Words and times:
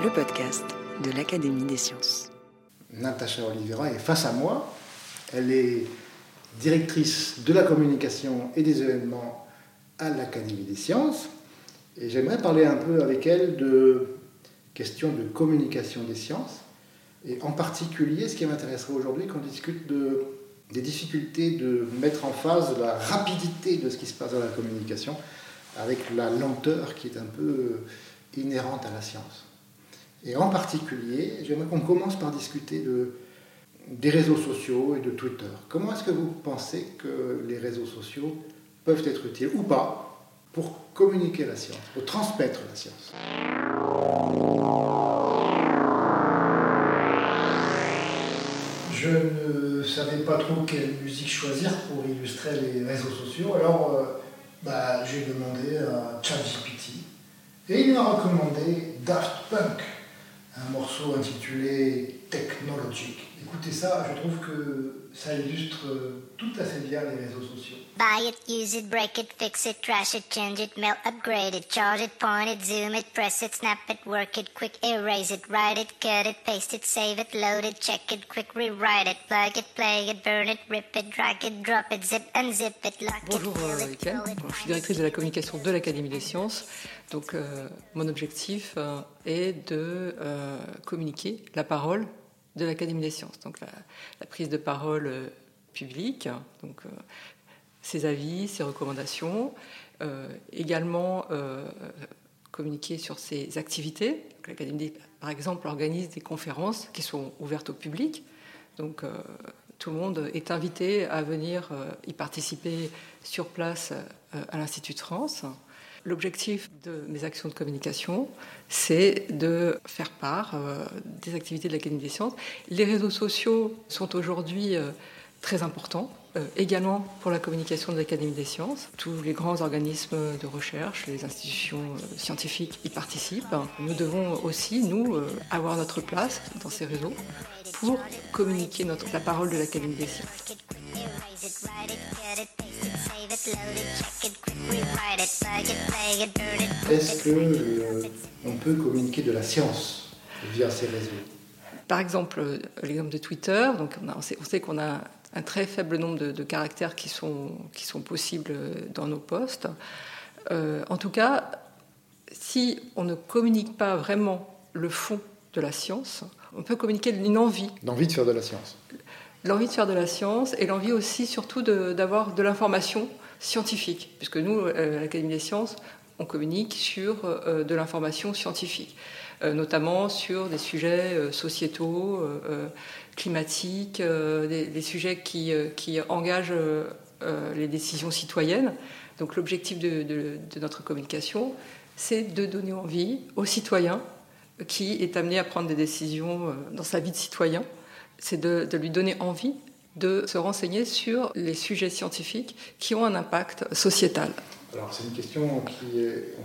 Le 0.00 0.10
podcast 0.10 0.64
de 1.02 1.10
l'Académie 1.10 1.64
des 1.64 1.76
sciences. 1.76 2.30
Natacha 2.92 3.42
Oliveira 3.44 3.90
est 3.90 3.98
face 3.98 4.26
à 4.26 4.32
moi. 4.32 4.72
Elle 5.32 5.50
est 5.50 5.86
directrice 6.60 7.40
de 7.44 7.52
la 7.52 7.64
communication 7.64 8.52
et 8.54 8.62
des 8.62 8.80
événements 8.80 9.48
à 9.98 10.10
l'Académie 10.10 10.62
des 10.62 10.76
sciences. 10.76 11.28
Et 11.96 12.10
j'aimerais 12.10 12.38
parler 12.38 12.64
un 12.64 12.76
peu 12.76 13.02
avec 13.02 13.26
elle 13.26 13.56
de 13.56 14.06
questions 14.72 15.12
de 15.12 15.24
communication 15.24 16.04
des 16.04 16.14
sciences. 16.14 16.60
Et 17.26 17.42
en 17.42 17.50
particulier, 17.50 18.28
ce 18.28 18.36
qui 18.36 18.46
m'intéresserait 18.46 18.92
aujourd'hui, 18.92 19.26
qu'on 19.26 19.40
discute 19.40 19.88
de, 19.88 20.26
des 20.72 20.80
difficultés 20.80 21.52
de 21.56 21.88
mettre 22.00 22.24
en 22.24 22.32
phase 22.32 22.78
la 22.78 22.96
rapidité 22.96 23.78
de 23.78 23.90
ce 23.90 23.96
qui 23.96 24.06
se 24.06 24.14
passe 24.14 24.30
dans 24.30 24.38
la 24.38 24.46
communication 24.46 25.16
avec 25.76 25.98
la 26.14 26.30
lenteur 26.30 26.94
qui 26.94 27.08
est 27.08 27.16
un 27.16 27.26
peu 27.36 27.80
inhérente 28.36 28.86
à 28.86 28.94
la 28.94 29.02
science. 29.02 29.47
Et 30.24 30.36
en 30.36 30.48
particulier, 30.48 31.44
j'aimerais 31.44 31.66
qu'on 31.66 31.80
commence 31.80 32.18
par 32.18 32.30
discuter 32.30 32.80
de, 32.80 33.14
des 33.86 34.10
réseaux 34.10 34.36
sociaux 34.36 34.96
et 34.96 35.00
de 35.00 35.10
Twitter. 35.10 35.46
Comment 35.68 35.92
est-ce 35.92 36.04
que 36.04 36.10
vous 36.10 36.32
pensez 36.42 36.88
que 36.98 37.44
les 37.46 37.58
réseaux 37.58 37.86
sociaux 37.86 38.36
peuvent 38.84 39.06
être 39.06 39.26
utiles 39.26 39.50
ou 39.54 39.62
pas 39.62 40.04
pour 40.52 40.92
communiquer 40.92 41.46
la 41.46 41.56
science, 41.56 41.78
pour 41.94 42.04
transmettre 42.04 42.60
la 42.68 42.74
science? 42.74 43.12
Je 48.92 49.78
ne 49.78 49.82
savais 49.84 50.24
pas 50.24 50.38
trop 50.38 50.62
quelle 50.66 50.94
musique 51.04 51.30
choisir 51.30 51.72
pour 51.82 52.04
illustrer 52.04 52.50
les 52.60 52.84
réseaux 52.84 53.10
sociaux, 53.10 53.54
alors 53.54 53.94
euh, 53.94 54.04
bah, 54.64 55.04
j'ai 55.04 55.24
demandé 55.32 55.78
à 55.78 56.20
ChatGPT 56.20 57.04
et 57.68 57.82
il 57.82 57.94
m'a 57.94 58.02
recommandé 58.02 58.96
Daft 59.06 59.48
Punk, 59.50 59.80
un 60.68 60.72
morceau 60.72 61.14
intitulé 61.16 62.20
Technologic. 62.30 63.28
Écoutez 63.42 63.72
ça, 63.72 64.06
je 64.10 64.20
trouve 64.20 64.38
que 64.46 65.08
ça 65.14 65.32
illustre 65.34 65.86
tout 66.36 66.52
à 66.58 66.64
fait 66.64 66.80
bien 66.80 67.00
les 67.02 67.26
réseaux 67.26 67.40
sociaux. 67.40 67.76
Buy 67.96 68.28
it, 68.28 68.36
use 68.46 68.74
it, 68.74 68.88
break 68.88 69.18
it, 69.18 69.32
fix 69.38 69.66
it, 69.66 69.80
trash 69.80 70.14
it, 70.14 70.24
change 70.30 70.60
it, 70.60 70.76
mail, 70.76 70.94
upgrade 71.04 71.54
it, 71.54 71.68
charge 71.68 72.00
it, 72.00 72.10
point 72.18 72.46
it, 72.46 72.62
zoom 72.62 72.94
it, 72.94 73.06
press 73.12 73.42
it, 73.42 73.54
snap 73.54 73.78
it, 73.88 73.98
work 74.06 74.38
it, 74.38 74.54
quick 74.54 74.78
erase 74.84 75.32
it, 75.32 75.48
write 75.48 75.78
it, 75.78 75.98
cut 76.00 76.26
it, 76.26 76.36
paste 76.44 76.74
it, 76.74 76.84
save 76.84 77.18
it, 77.18 77.34
load 77.34 77.64
it, 77.64 77.80
check 77.80 78.12
it, 78.12 78.28
quick 78.28 78.54
rewrite 78.54 79.08
it, 79.08 79.16
plug 79.26 79.56
it, 79.56 79.64
play 79.74 80.08
it, 80.08 80.22
burn 80.22 80.48
it, 80.48 80.58
rip 80.68 80.94
it, 80.94 81.10
drag 81.10 81.44
it, 81.44 81.62
drop 81.62 81.86
it, 81.90 82.04
zip 82.04 82.22
unzip 82.34 82.74
it, 82.84 83.00
lock 83.00 83.22
Bonjour 83.30 83.56
it, 83.80 84.00
fill 84.00 84.08
euh, 84.10 84.48
je 84.50 84.54
suis 84.54 84.66
directrice 84.66 84.98
de 84.98 85.02
la 85.02 85.10
communication 85.10 85.58
de 85.58 85.70
l'Académie 85.70 86.08
des 86.08 86.20
sciences. 86.20 86.66
Donc 87.10 87.34
euh, 87.34 87.68
mon 87.94 88.06
objectif 88.06 88.74
euh, 88.76 89.00
est 89.24 89.68
de 89.70 90.14
euh, 90.20 90.58
communiquer 90.84 91.44
la 91.54 91.64
parole 91.64 92.06
de 92.58 92.66
l'Académie 92.66 93.00
des 93.00 93.10
sciences. 93.10 93.38
Donc 93.40 93.60
la, 93.60 94.26
prise 94.26 94.48
de 94.48 94.56
parole 94.56 95.06
euh, 95.06 95.28
publique, 95.72 96.28
donc 96.62 96.82
euh, 96.84 96.90
ses 97.80 98.04
avis, 98.04 98.48
ses 98.48 98.62
recommandations, 98.62 99.54
euh, 100.02 100.28
également 100.52 101.26
communiquer 102.50 102.98
sur 102.98 103.18
ses 103.18 103.56
activités. 103.56 104.24
L'Académie, 104.46 104.92
par 105.20 105.30
exemple, 105.30 105.66
organise 105.68 106.10
des 106.10 106.20
conférences 106.20 106.88
qui 106.92 107.02
sont 107.02 107.32
ouvertes 107.40 107.70
au 107.70 107.72
public. 107.72 108.24
Donc 108.76 109.02
tout 109.78 109.90
le 109.90 109.96
monde 109.96 110.30
est 110.34 110.50
invité 110.50 111.06
à 111.06 111.22
venir 111.22 111.70
y 112.06 112.12
participer 112.12 112.90
sur 113.22 113.46
place 113.46 113.92
à 114.32 114.58
l'Institut 114.58 114.94
de 114.94 115.00
France. 115.00 115.44
L'objectif 116.04 116.70
de 116.84 117.04
mes 117.08 117.24
actions 117.24 117.48
de 117.48 117.54
communication, 117.54 118.28
c'est 118.68 119.26
de 119.30 119.80
faire 119.86 120.10
part 120.10 120.52
euh, 120.54 120.84
des 121.04 121.34
activités 121.34 121.68
de 121.68 121.72
l'Académie 121.72 122.00
des 122.00 122.08
sciences. 122.08 122.34
Les 122.68 122.84
réseaux 122.84 123.10
sociaux 123.10 123.74
sont 123.88 124.14
aujourd'hui 124.16 124.76
euh, 124.76 124.90
très 125.40 125.62
importants, 125.62 126.12
euh, 126.36 126.44
également 126.56 127.00
pour 127.20 127.30
la 127.30 127.38
communication 127.38 127.92
de 127.92 127.98
l'Académie 127.98 128.32
des 128.32 128.44
sciences. 128.44 128.88
Tous 128.96 129.22
les 129.22 129.32
grands 129.32 129.60
organismes 129.60 130.16
de 130.40 130.46
recherche, 130.46 131.06
les 131.06 131.24
institutions 131.24 131.94
scientifiques 132.16 132.78
y 132.84 132.88
participent. 132.88 133.44
Nous 133.78 133.94
devons 133.94 134.34
aussi, 134.44 134.84
nous, 134.84 135.16
avoir 135.50 135.76
notre 135.76 136.00
place 136.00 136.40
dans 136.62 136.70
ces 136.70 136.86
réseaux 136.86 137.12
pour 137.72 137.98
communiquer 138.32 138.84
la 138.84 139.20
parole 139.20 139.50
de 139.50 139.58
l'Académie 139.58 139.94
des 139.94 140.06
sciences. 140.06 140.56
Est-ce 146.90 147.22
que 147.24 147.30
euh, 147.30 148.02
on 148.44 148.52
peut 148.56 148.74
communiquer 148.74 149.22
de 149.22 149.32
la 149.32 149.42
science 149.42 150.10
via 150.52 150.70
ces 150.70 150.86
réseaux? 150.86 151.10
Par 151.86 152.00
exemple, 152.00 152.40
euh, 152.40 152.58
l'exemple 152.82 153.10
de 153.10 153.18
Twitter, 153.18 153.70
donc 153.78 153.94
on, 154.04 154.08
a- 154.08 154.16
on 154.18 154.20
sait, 154.22 154.36
on 154.40 154.44
sait 154.44 154.60
qu'on 154.60 154.78
a 154.78 155.00
un 155.34 155.42
très 155.42 155.66
faible 155.66 155.96
nombre 155.98 156.18
de, 156.18 156.32
de 156.32 156.42
caractères 156.42 156.94
qui 156.96 157.08
sont, 157.08 157.52
qui 157.72 157.86
sont 157.86 158.00
possibles 158.00 158.50
euh, 158.54 158.74
dans 158.94 159.06
nos 159.06 159.18
posts. 159.18 159.68
Euh, 160.50 160.84
en 160.90 160.96
tout 160.96 161.10
cas, 161.10 161.50
si 162.32 162.80
on 162.96 163.04
ne 163.04 163.14
communique 163.14 163.76
pas 163.76 163.96
vraiment 163.96 164.46
le 164.72 164.88
fond 164.88 165.20
de 165.54 165.60
la 165.60 165.72
science, 165.72 166.24
on 166.56 166.62
peut 166.62 166.76
communiquer 166.76 167.10
une 167.10 167.38
envie, 167.38 167.70
D'envie 167.82 168.06
de 168.06 168.12
faire 168.12 168.26
de 168.26 168.32
la 168.32 168.42
science. 168.42 168.76
l'envie 169.44 169.66
de 169.66 169.72
faire 169.72 169.86
de 169.86 169.92
la 169.94 170.06
science 170.06 170.54
et 170.58 170.66
l'envie 170.66 170.92
aussi 170.92 171.26
surtout 171.26 171.62
de- 171.62 171.92
d'avoir 171.92 172.34
de, 172.34 172.42
l'information 172.42 173.08
scientifique, 173.40 174.10
puisque 174.18 174.36
nous, 174.36 174.58
euh, 174.58 174.98
à 174.98 175.00
l'Académie 175.00 175.32
des 175.32 175.38
sciences, 175.38 175.76
on 176.18 176.24
communique 176.24 176.74
sur 176.74 177.24
euh, 177.24 177.64
de 177.64 177.74
l'information 177.74 178.34
scientifique, 178.34 178.96
euh, 179.42 179.52
notamment 179.52 180.08
sur 180.08 180.48
des 180.48 180.58
sujets 180.58 181.32
sociétaux, 181.32 182.28
climatiques, 183.16 184.00
des, 184.00 184.82
sujets 184.82 185.20
qui, 185.22 185.52
qui 185.76 186.00
engagent 186.08 186.54
les 187.56 187.68
décisions 187.68 188.10
citoyennes. 188.10 188.74
Donc 189.18 189.36
l'objectif 189.36 189.78
de, 189.78 190.38
notre 190.60 190.84
communication, 190.84 191.52
c'est 191.96 192.34
de 192.34 192.46
donner 192.46 192.72
envie 192.72 193.20
aux 193.36 193.44
citoyens 193.44 194.00
qui 194.66 194.94
est 195.02 195.16
amené 195.16 195.38
à 195.38 195.44
prendre 195.44 195.68
des 195.68 195.76
décisions 195.76 196.54
dans 196.72 196.82
sa 196.84 197.00
vie 197.00 197.10
de 197.10 197.16
citoyen, 197.16 197.64
c'est 198.18 198.40
de 198.40 198.76
lui 198.76 198.90
donner 198.90 199.16
envie 199.20 199.54
de 199.96 200.24
se 200.26 200.38
renseigner 200.38 200.84
sur 200.84 201.32
les 201.34 201.54
sujets 201.54 201.90
scientifiques 201.90 202.54
qui 202.78 202.94
ont 202.94 203.04
un 203.04 203.14
impact 203.14 203.72
sociétal. 203.74 204.30
Alors 204.74 204.92
c'est 204.92 205.04
une 205.04 205.12
question 205.14 205.62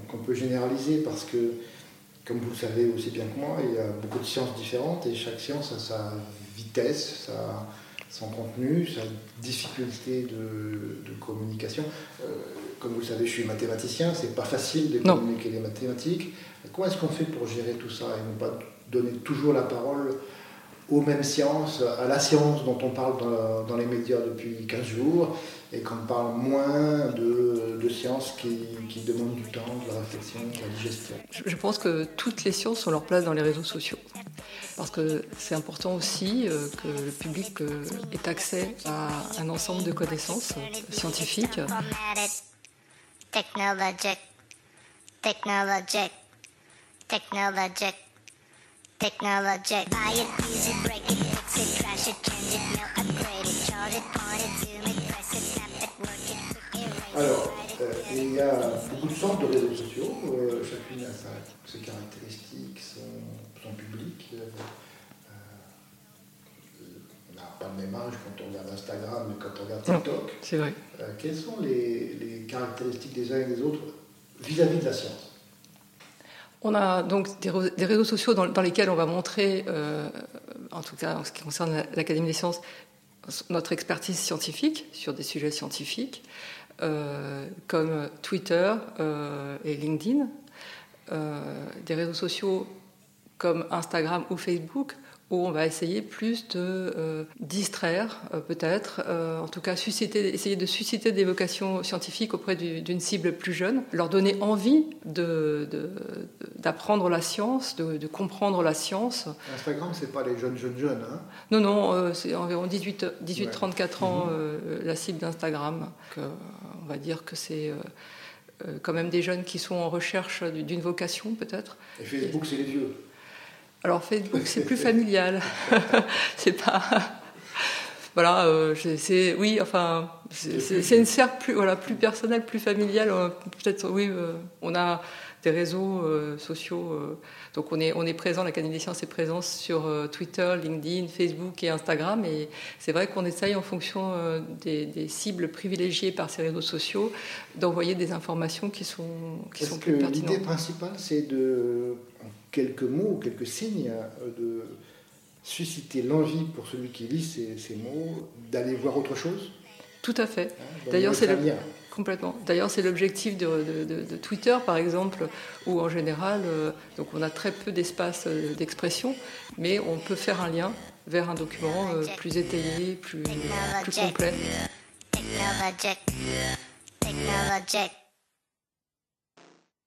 qu'on 0.10 0.18
peut 0.18 0.34
généraliser 0.34 0.98
parce 1.00 1.24
que, 1.26 1.54
comme 2.26 2.40
vous 2.40 2.50
le 2.52 2.56
savez 2.56 2.86
aussi 2.96 3.10
bien 3.10 3.26
que 3.26 3.40
moi, 3.40 3.58
il 3.64 3.76
y 3.76 3.78
a 3.78 3.88
beaucoup 3.88 4.20
de 4.20 4.26
sciences 4.26 4.56
différentes 4.56 5.06
et 5.06 5.14
chaque 5.16 5.40
science 5.40 5.72
a 5.74 5.80
sa 5.80 6.14
vitesse, 6.56 7.26
sa- 7.28 7.68
son 8.10 8.28
contenu, 8.28 8.88
sa 8.88 9.02
difficulté 9.42 10.22
de, 10.22 11.10
de 11.10 11.16
communication. 11.20 11.84
Euh, 12.22 12.26
comme 12.80 12.94
vous 12.94 13.00
le 13.00 13.06
savez, 13.06 13.26
je 13.26 13.32
suis 13.32 13.44
mathématicien, 13.44 14.14
c'est 14.14 14.36
pas 14.36 14.46
facile 14.46 14.92
de 14.92 15.00
Non. 15.00 15.16
communiquer 15.18 15.50
les 15.50 15.60
mathématiques. 15.60 16.34
Comment 16.72 16.88
est-ce 16.88 16.98
qu'on 16.98 17.08
fait 17.08 17.26
pour 17.26 17.48
gérer 17.48 17.74
tout 17.74 17.90
ça 17.90 18.06
et 18.18 18.34
ne 18.34 18.40
pas 18.40 18.58
donner 18.92 19.12
toujours 19.24 19.52
la 19.54 19.64
parole 19.64 20.16
aux 20.90 21.02
mêmes 21.02 21.24
sciences, 21.24 21.82
à 22.00 22.08
la 22.08 22.20
science 22.20 22.64
dont 22.66 22.78
on 22.82 22.90
parle 22.90 23.18
dans, 23.20 23.64
dans 23.64 23.78
les 23.78 23.86
médias 23.86 24.18
depuis 24.18 24.66
15 24.68 24.86
jours, 24.86 25.38
et 25.72 25.82
qu'on 25.82 26.06
parle 26.08 26.36
moins 26.36 27.12
de, 27.12 27.80
de 27.82 27.90
sciences 27.90 28.34
qui, 28.40 28.60
qui 28.90 29.02
demandent 29.02 29.36
du 29.36 29.44
temps, 29.44 29.62
de 29.88 29.92
la 29.92 30.00
réflexion, 30.00 30.40
de 30.42 30.62
la 30.62 30.68
digestion. 30.78 31.16
Je 31.32 31.56
pense 31.56 31.80
que 31.80 32.04
toutes 32.04 32.44
les 32.44 32.52
sciences 32.52 32.86
ont 32.86 32.92
leur 32.92 33.04
place 33.04 33.26
dans 33.26 33.34
les 33.34 33.42
réseaux 33.42 33.64
sociaux. 33.64 33.98
Parce 34.78 34.92
que 34.92 35.24
c'est 35.38 35.56
important 35.56 35.96
aussi 35.96 36.48
euh, 36.48 36.68
que 36.82 36.88
le 36.88 37.12
public 37.12 37.62
euh, 37.62 37.84
ait 38.12 38.30
accès 38.30 38.76
à 38.86 39.10
un 39.40 39.50
ensemble 39.50 39.84
de 39.84 39.92
connaissances 39.92 40.54
scientifiques. 40.90 41.60
Technologic, 49.04 49.84
technologic, 49.84 49.84
technologic. 49.84 49.90
Buy 49.92 50.12
it, 50.16 50.28
use 50.48 50.68
it, 50.72 50.80
break 50.88 51.04
it, 51.12 51.18
fix 51.20 51.50
it, 51.60 51.70
trash 51.84 52.08
it, 52.08 52.16
change 52.24 52.56
it, 52.56 52.64
mail, 52.72 52.88
upgrade 52.96 53.48
it, 53.52 53.58
charge 53.68 53.96
it, 54.00 54.06
point 54.16 54.40
it, 54.40 54.54
zoom 54.64 54.86
it, 54.88 54.98
press 55.12 55.30
it, 55.36 55.44
snap 55.44 55.72
it, 55.84 55.92
work 56.00 56.24
it, 56.32 56.40
quick 56.72 56.88
erase 56.88 57.12
it. 57.12 57.20
Alors, 57.20 57.44
euh, 57.82 57.94
il 58.16 58.34
y 58.34 58.40
a 58.40 58.52
beaucoup 58.90 59.08
de 59.08 59.14
sortes 59.14 59.42
de 59.42 59.48
réseaux 59.48 59.76
sociaux, 59.76 60.16
euh, 60.32 60.64
chacune 60.64 61.04
a 61.04 61.12
sa- 61.12 61.44
ses 61.70 61.80
caractéristiques, 61.80 62.80
son, 62.80 63.62
son 63.62 63.74
public. 63.76 64.30
euh, 64.36 64.38
euh, 65.28 65.34
on 67.32 67.36
n'a 67.36 67.48
pas 67.60 67.68
le 67.76 67.84
même 67.84 67.96
âge 67.96 68.14
quand 68.24 68.44
on 68.44 68.48
regarde 68.50 68.70
Instagram 68.72 69.34
et 69.36 69.42
quand 69.44 69.54
on 69.60 69.64
regarde. 69.66 69.84
TikTok. 69.84 70.32
C'est 70.42 70.58
vrai. 70.58 70.74
Euh, 71.02 71.10
quelles 71.20 71.36
sont 71.38 71.60
les, 71.60 72.14
les 72.22 72.46
caractéristiques 72.48 73.14
des 73.14 73.32
uns 73.34 73.42
et 73.42 73.46
des 73.46 73.62
autres 73.62 73.82
vis-à-vis 74.40 74.80
de 74.80 74.86
la 74.86 74.94
science? 74.94 75.32
On 76.64 76.74
a 76.76 77.04
donc 77.04 77.40
des, 77.42 77.50
réseaux 77.86 78.06
sociaux 78.06 78.34
dans, 78.34 78.62
lesquels 78.62 78.90
on 78.90 78.96
va 78.96 79.06
montrer, 79.06 79.66
euh, 79.68 80.10
en 80.72 80.82
tout 80.82 80.96
cas 80.96 81.16
en 81.18 81.24
ce 81.26 81.32
qui 81.34 81.44
concerne 81.44 81.74
la- 81.74 81.86
l'Académie 81.96 82.28
des 82.28 82.34
sciences, 82.34 82.62
notre 83.50 83.74
expertise 83.74 84.18
scientifique 84.18 84.86
sur 84.94 85.14
des 85.14 85.24
sujets 85.24 85.52
scientifiques, 85.52 86.24
euh, 86.82 87.48
comme 87.68 88.10
Twitter 88.22 88.74
euh, 89.00 89.58
et 89.66 89.76
LinkedIn, 89.76 90.28
des 91.86 91.94
réseaux 91.94 92.14
sociaux 92.14 92.66
comme 93.38 93.68
Instagram 93.70 94.24
ou 94.32 94.38
Facebook, 94.38 94.96
où 95.30 95.48
on 95.48 95.52
va 95.52 95.66
essayer 95.66 96.02
plus 96.04 96.48
de 96.50 96.60
euh, 96.60 97.24
distraire, 97.40 98.22
euh, 98.34 98.40
peut-être, 98.40 99.02
euh, 99.08 99.40
en 99.40 99.48
tout 99.48 99.62
cas 99.62 99.76
susciter, 99.76 100.32
essayer 100.34 100.56
de 100.56 100.66
susciter 100.68 101.12
des 101.12 101.24
vocations 101.24 101.82
scientifiques 101.82 102.34
auprès 102.36 102.56
du- 102.56 102.82
d'une 102.82 103.00
cible 103.00 103.32
plus 103.34 103.54
jeune, 103.54 103.82
leur 103.94 104.10
donner 104.10 104.36
envie 104.42 104.86
de- 105.06 105.68
de- 105.72 105.90
d'apprendre 106.60 107.10
la 107.10 107.22
science, 107.22 107.76
de, 107.76 107.98
de 107.98 108.08
comprendre 108.08 108.62
la 108.62 108.74
science. 108.76 109.28
Instagram, 109.56 109.90
c'est 109.94 110.12
pas 110.12 110.24
les 110.24 110.38
jeunes, 110.38 110.58
jeunes, 110.58 110.78
jeunes. 110.78 111.04
Hein 111.12 111.20
Non, 111.52 111.62
non, 111.62 112.14
c'est 112.14 112.36
environ 112.36 112.68
18 112.68 113.06
18 113.22 113.46
Ouais. 113.46 113.52
34 113.52 114.04
ans 114.04 114.28
euh, 114.30 114.82
la 114.84 114.96
cible 114.96 115.18
d'Instagram. 115.20 115.90
On 116.18 116.86
va 116.88 116.98
dire 116.98 117.24
que 117.26 117.36
c'est 117.36 117.72
quand 118.82 118.94
même 118.94 119.10
des 119.10 119.22
jeunes 119.22 119.44
qui 119.44 119.58
sont 119.58 119.76
en 119.76 119.90
recherche 119.90 120.44
du- 120.44 120.64
d'une 120.64 120.82
vocation, 120.82 121.34
peut-être. 121.34 121.78
et 122.00 122.04
Facebook, 122.06 122.46
c'est 122.46 122.58
les 122.58 122.64
vieux. 122.64 122.94
Alors 123.84 124.04
Facebook, 124.04 124.42
c'est 124.46 124.66
plus 124.66 124.78
familial. 124.78 125.42
c'est 126.38 126.54
pas. 126.54 126.82
Voilà, 128.16 128.46
euh, 128.46 128.76
c'est- 128.76 129.34
oui, 129.40 129.58
enfin, 129.60 130.08
c'est 130.30 130.96
une 130.96 131.06
sphère 131.08 131.40
plus 131.40 131.56
voilà 131.56 131.76
plus 131.76 131.96
personnelle, 131.96 132.46
plus 132.46 132.60
familiale. 132.60 133.10
euh, 133.10 133.30
Peut-être 133.64 133.90
oui, 133.90 134.08
euh, 134.08 134.34
on 134.62 134.76
a 134.76 135.02
des 135.42 135.50
réseaux 135.50 136.04
euh, 136.04 136.38
sociaux, 136.38 137.18
donc 137.56 137.72
on 137.72 137.80
est 137.80 137.92
on 137.96 138.06
est 138.06 138.14
présent. 138.14 138.44
L'Académie 138.44 138.72
des 138.76 138.80
sciences 138.80 139.02
est 139.02 139.08
présente 139.08 139.44
sur 139.46 139.90
Twitter, 140.12 140.54
LinkedIn, 140.64 141.08
Facebook 141.08 141.64
et 141.64 141.70
Instagram. 141.70 142.24
Et 142.24 142.50
c'est 142.78 142.92
vrai 142.92 143.08
qu'on 143.08 143.26
essaye 143.26 143.56
en 143.56 143.64
fonction 143.64 144.14
des, 144.62 144.86
des 144.86 145.08
cibles 145.08 145.48
privilégiées 145.50 146.12
par 146.12 146.30
ces 146.30 146.44
réseaux 146.44 146.62
sociaux 146.62 147.12
d'envoyer 147.56 147.96
des 147.96 148.12
informations 148.12 148.70
qui 148.70 148.84
sont 148.84 149.08
qui 149.56 149.66
sont 149.66 149.80
que 149.80 149.86
plus 149.86 149.94
l'idée 149.94 150.02
pertinentes. 150.28 150.44
principale, 150.44 150.92
c'est 150.98 151.24
de, 151.28 151.96
quelques 152.54 152.84
mots, 152.84 153.20
quelques 153.22 153.46
signes, 153.48 153.92
euh, 153.92 154.28
de 154.40 154.64
susciter 155.44 156.02
l'envie 156.02 156.46
pour 156.56 156.66
celui 156.68 156.88
qui 156.90 157.04
lit 157.04 157.22
ces, 157.24 157.58
ces 157.58 157.76
mots 157.76 158.30
d'aller 158.50 158.76
voir 158.76 158.98
autre 158.98 159.16
chose 159.16 159.52
Tout 160.02 160.14
à 160.18 160.26
fait. 160.26 160.56
hein, 160.58 160.90
D'ailleurs, 160.92 161.12
le 161.12 161.18
c'est 161.18 161.28
le-. 161.28 161.54
Complètement. 161.92 162.36
D'ailleurs, 162.48 162.72
c'est 162.72 162.82
l'objectif 162.82 163.38
de, 163.38 163.46
de- 163.46 163.84
de- 163.84 164.04
de 164.04 164.16
Twitter, 164.18 164.58
par 164.66 164.78
exemple, 164.78 165.28
où 165.68 165.80
en 165.80 165.90
général, 165.90 166.42
euh, 166.46 166.72
donc 166.98 167.08
on 167.14 167.22
a 167.22 167.30
très 167.30 167.52
peu 167.52 167.72
d'espace 167.72 168.24
euh, 168.26 168.56
d'expression, 168.56 169.16
mais 169.60 169.78
on 169.80 169.98
peut 170.00 170.16
faire 170.16 170.42
un 170.42 170.50
lien 170.50 170.72
vers 171.06 171.30
un 171.30 171.36
document 171.36 171.92
euh, 171.94 172.04
plus 172.18 172.38
étayé, 172.38 172.96
plus, 172.96 173.22
plus 173.84 173.96
complet. 174.08 174.34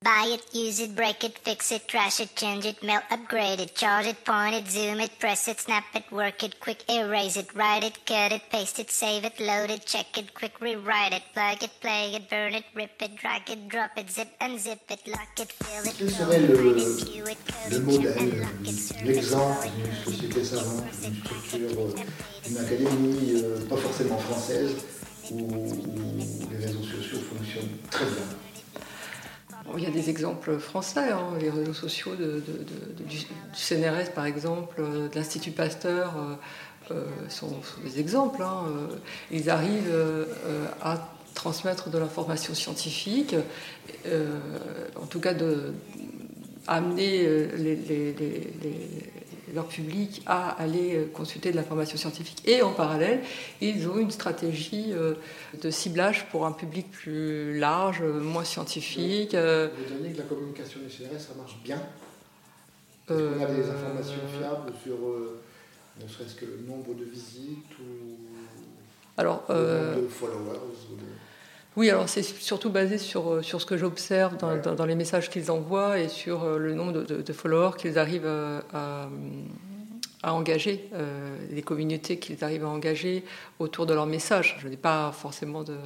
Buy 0.07 0.27
it, 0.35 0.55
use 0.55 0.79
it, 0.79 0.95
break 0.95 1.25
it, 1.25 1.37
fix 1.39 1.73
it, 1.73 1.89
trash 1.89 2.21
it, 2.21 2.37
change 2.37 2.65
it, 2.65 2.81
melt, 2.81 3.03
upgrade 3.11 3.59
it, 3.59 3.75
charge 3.75 4.07
it, 4.07 4.25
point 4.25 4.55
it, 4.55 4.69
zoom 4.69 5.01
it, 5.01 5.11
press 5.19 5.49
it, 5.49 5.59
snap 5.59 5.83
it, 5.97 6.05
work 6.13 6.45
it, 6.45 6.61
quick 6.61 6.89
erase 6.89 7.37
it, 7.37 7.53
write 7.57 7.83
it, 7.83 7.99
cut 8.07 8.31
it, 8.31 8.43
paste 8.49 8.79
it, 8.79 8.89
save 8.89 9.25
it, 9.25 9.41
load 9.41 9.69
it, 9.69 9.85
check 9.85 10.17
it, 10.17 10.33
quick 10.33 10.61
rewrite 10.61 11.13
it, 11.13 11.25
plug 11.35 11.61
it, 11.61 11.73
play 11.81 12.15
it, 12.15 12.31
burn 12.31 12.55
it, 12.55 12.63
rip 12.77 13.03
it, 13.03 13.17
drag 13.17 13.51
it, 13.51 13.69
drop 13.69 13.91
it, 13.97 14.09
zip 14.09 14.29
unzip 14.41 14.79
it, 14.89 15.09
lock 15.09 15.41
it, 15.41 15.51
fill 15.51 15.85
it, 15.85 15.97
Quel 15.99 16.11
serait 16.13 16.39
le, 16.39 16.79
it, 16.79 17.05
queue 17.05 17.29
it, 17.29 17.39
code 17.45 17.73
le 17.73 17.81
modèle, 17.81 18.15
check 18.15 18.23
and 18.23 18.41
lock 18.41 18.69
it, 18.69 18.75
serve 18.77 19.01
it, 19.01 19.07
l'exemple 19.07 19.69
d'une 19.75 20.05
société 20.05 20.45
savante, 20.45 20.85
d'une 21.03 21.17
structure, 21.17 21.81
euh, 21.81 21.95
d'une 22.47 22.59
académie 22.59 23.43
euh, 23.43 23.67
pas 23.69 23.77
forcément 23.77 24.19
française, 24.19 24.71
où, 25.33 25.37
où 25.37 26.49
les 26.53 26.65
réseaux 26.65 26.85
sociaux 26.85 27.19
fonctionnent 27.29 27.77
très 27.91 28.05
bien 28.05 28.46
il 29.77 29.83
y 29.83 29.87
a 29.87 29.91
des 29.91 30.11
exemples 30.11 30.59
français, 30.59 31.11
hein, 31.13 31.31
les 31.41 31.51
réseaux 31.51 31.75
sociaux 31.75 32.13
du, 32.17 33.19
CNRS, 33.55 34.13
par 34.15 34.27
exemple, 34.27 34.77
euh, 34.81 35.09
de 35.09 35.15
l'Institut 35.15 35.51
Pasteur. 35.51 36.15
euh, 36.17 36.35
euh, 36.93 37.05
sont, 37.29 37.51
des 37.85 37.99
exemples. 37.99 38.43
hein, 38.43 38.63
ils 39.33 39.51
arrivent 39.51 39.93
à 40.81 40.99
transmettre 41.35 41.91
de 41.91 41.99
l'information 41.99 42.55
scientifique, 42.55 43.35
en 44.95 45.07
tout 45.07 45.19
cas 45.19 45.35
de 45.35 45.73
amener 46.69 47.27
les- 47.57 47.77
leur 49.57 49.67
public 49.67 50.23
à 50.27 50.51
aller 50.51 50.95
euh, 50.95 51.07
consulter 51.13 51.51
de 51.51 51.57
l'information 51.57 51.97
scientifique. 51.97 52.43
Et 52.47 52.63
en 52.63 52.73
parallèle, 52.73 53.23
ils 53.61 53.89
ont 53.89 53.99
une 53.99 54.13
stratégie 54.13 54.93
euh, 54.93 55.15
de 55.61 55.71
ciblage 55.71 56.27
pour 56.31 56.47
un 56.47 56.53
public 56.53 56.89
plus 56.93 57.59
large, 57.59 58.03
euh, 58.03 58.21
moins 58.21 58.45
scientifique. 58.45 59.35
Vous 59.35 59.97
diriez 59.97 60.13
que 60.13 60.19
la 60.19 60.25
communication 60.25 60.81
du 60.81 60.91
CNRS, 60.91 61.19
ça 61.21 61.35
marche 61.37 61.57
bien 61.65 61.79
Est-ce 63.09 63.15
qu'on 63.17 63.43
a 63.43 63.47
des 63.47 63.69
informations 63.69 64.21
fiables 64.39 64.73
sur 64.85 64.97
ne 66.03 66.07
serait-ce 66.07 66.35
que 66.35 66.45
le 66.45 66.59
nombre 66.69 66.95
de 66.95 67.05
visites 67.05 67.73
ou 67.81 68.17
Alors, 69.17 69.45
le 69.49 69.55
nombre 69.55 70.03
de 70.03 70.09
followers 70.09 70.77
ou 70.93 70.97
de- 70.97 71.03
Oui, 71.77 71.91
alors 71.91 72.09
c'est 72.09 72.23
surtout 72.23 72.71
basé 72.71 72.97
sur, 72.97 73.31
euh, 73.31 73.43
sur 73.43 73.61
ce 73.61 73.67
que 73.67 73.77
j'observe 73.77 74.37
dans, 74.39 74.55
Ouais. 74.55 74.61
dans- 74.63 74.75
dans 74.75 74.87
les 74.87 74.95
messages 74.95 75.29
qu'ils 75.29 75.51
envoient 75.51 75.99
et 76.01 76.09
sur 76.09 76.43
euh, 76.45 76.59
le 76.59 76.75
nombre 76.75 76.93
de, 76.93 77.03
de- 77.05 77.23
de 77.23 77.33
followers 77.35 77.77
qu'ils 77.77 77.99
arrivent 77.99 78.27
à, 78.27 79.09
à- 80.23 80.33
engager, 80.33 80.89
euh, 80.95 81.37
les 81.51 81.63
communautés 81.63 82.19
qu'ils 82.19 82.43
arrivent 82.43 82.65
à 82.65 82.69
engager 82.69 83.25
autour 83.59 83.85
de 83.87 83.93
leurs 83.95 84.07
messages. 84.07 84.57
Je 84.59 84.69
n'ai 84.69 84.77
pas 84.79 85.13
forcément 85.13 85.63
de, 85.63 85.77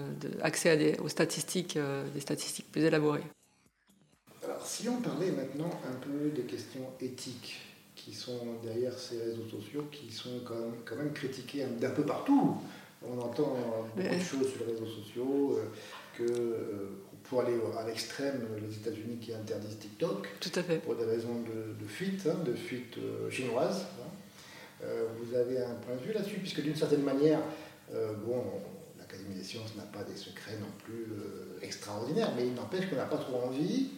accès 0.42 0.70
à 0.70 0.76
des, 0.76 0.96
aux 1.00 1.08
statistiques, 1.08 1.76
euh, 1.76 2.04
des 2.14 2.20
statistiques 2.20 2.70
plus 2.70 2.82
élaborées. 2.84 3.24
Alors, 4.44 4.64
si 4.64 4.88
on 4.88 4.96
parlait 5.02 5.32
maintenant 5.32 5.70
un 5.86 5.96
peu 6.00 6.30
des 6.34 6.42
questions 6.42 6.88
éthiques 7.00 7.60
qui 7.96 8.14
sont 8.14 8.38
derrière 8.62 8.96
ces 8.98 9.18
réseaux 9.18 9.46
sociaux, 9.50 9.84
qui 9.92 10.10
sont 10.10 10.40
quand 10.46 10.54
même, 10.54 10.74
quand 10.86 10.96
même 10.96 11.12
critiqués 11.12 11.64
un- 11.64 11.78
d'un 11.78 11.90
peu 11.90 12.04
partout. 12.04 12.56
On 13.02 13.18
entend 13.18 13.56
beaucoup 13.56 13.90
Mais- 13.96 14.16
de 14.18 14.22
choses 14.22 14.52
sur 14.52 14.66
les 14.66 14.72
réseaux 14.72 14.86
sociaux, 14.86 15.56
euh, 15.58 15.64
que 16.18 16.30
euh, 16.32 16.88
pour 17.24 17.40
aller 17.40 17.54
à 17.78 17.86
l'extrême, 17.86 18.46
les 18.60 18.74
États-Unis 18.76 19.18
qui 19.20 19.32
interdisent 19.32 19.78
TikTok 19.78 20.28
Tout 20.40 20.50
à 20.54 20.62
fait. 20.62 20.78
pour 20.78 20.96
des 20.96 21.04
raisons 21.04 21.40
de, 21.42 21.82
de 21.82 21.88
fuite, 21.88 22.26
hein, 22.26 22.36
de 22.44 22.52
fuite 22.54 22.98
euh, 22.98 23.30
chinoise. 23.30 23.86
hein. 24.00 24.06
Euh, 24.84 25.06
vous 25.18 25.34
avez 25.34 25.58
un 25.58 25.74
point 25.74 25.94
de 25.96 26.00
vue 26.06 26.12
là-dessus, 26.12 26.38
puisque 26.38 26.62
d'une 26.62 26.76
certaine 26.76 27.02
manière, 27.02 27.40
euh, 27.94 28.12
bon, 28.26 28.42
l'Académie 28.98 29.34
des 29.34 29.44
sciences 29.44 29.74
n'a 29.76 29.82
pas 29.84 30.02
des 30.04 30.16
secrets 30.16 30.56
non 30.60 30.70
plus 30.84 31.06
euh, 31.12 31.58
extraordinaires, 31.62 32.32
mais 32.36 32.46
il 32.46 32.54
n'empêche 32.54 32.88
qu'on 32.88 32.96
n'a 32.96 33.04
pas 33.04 33.18
trop 33.18 33.40
envie 33.42 33.88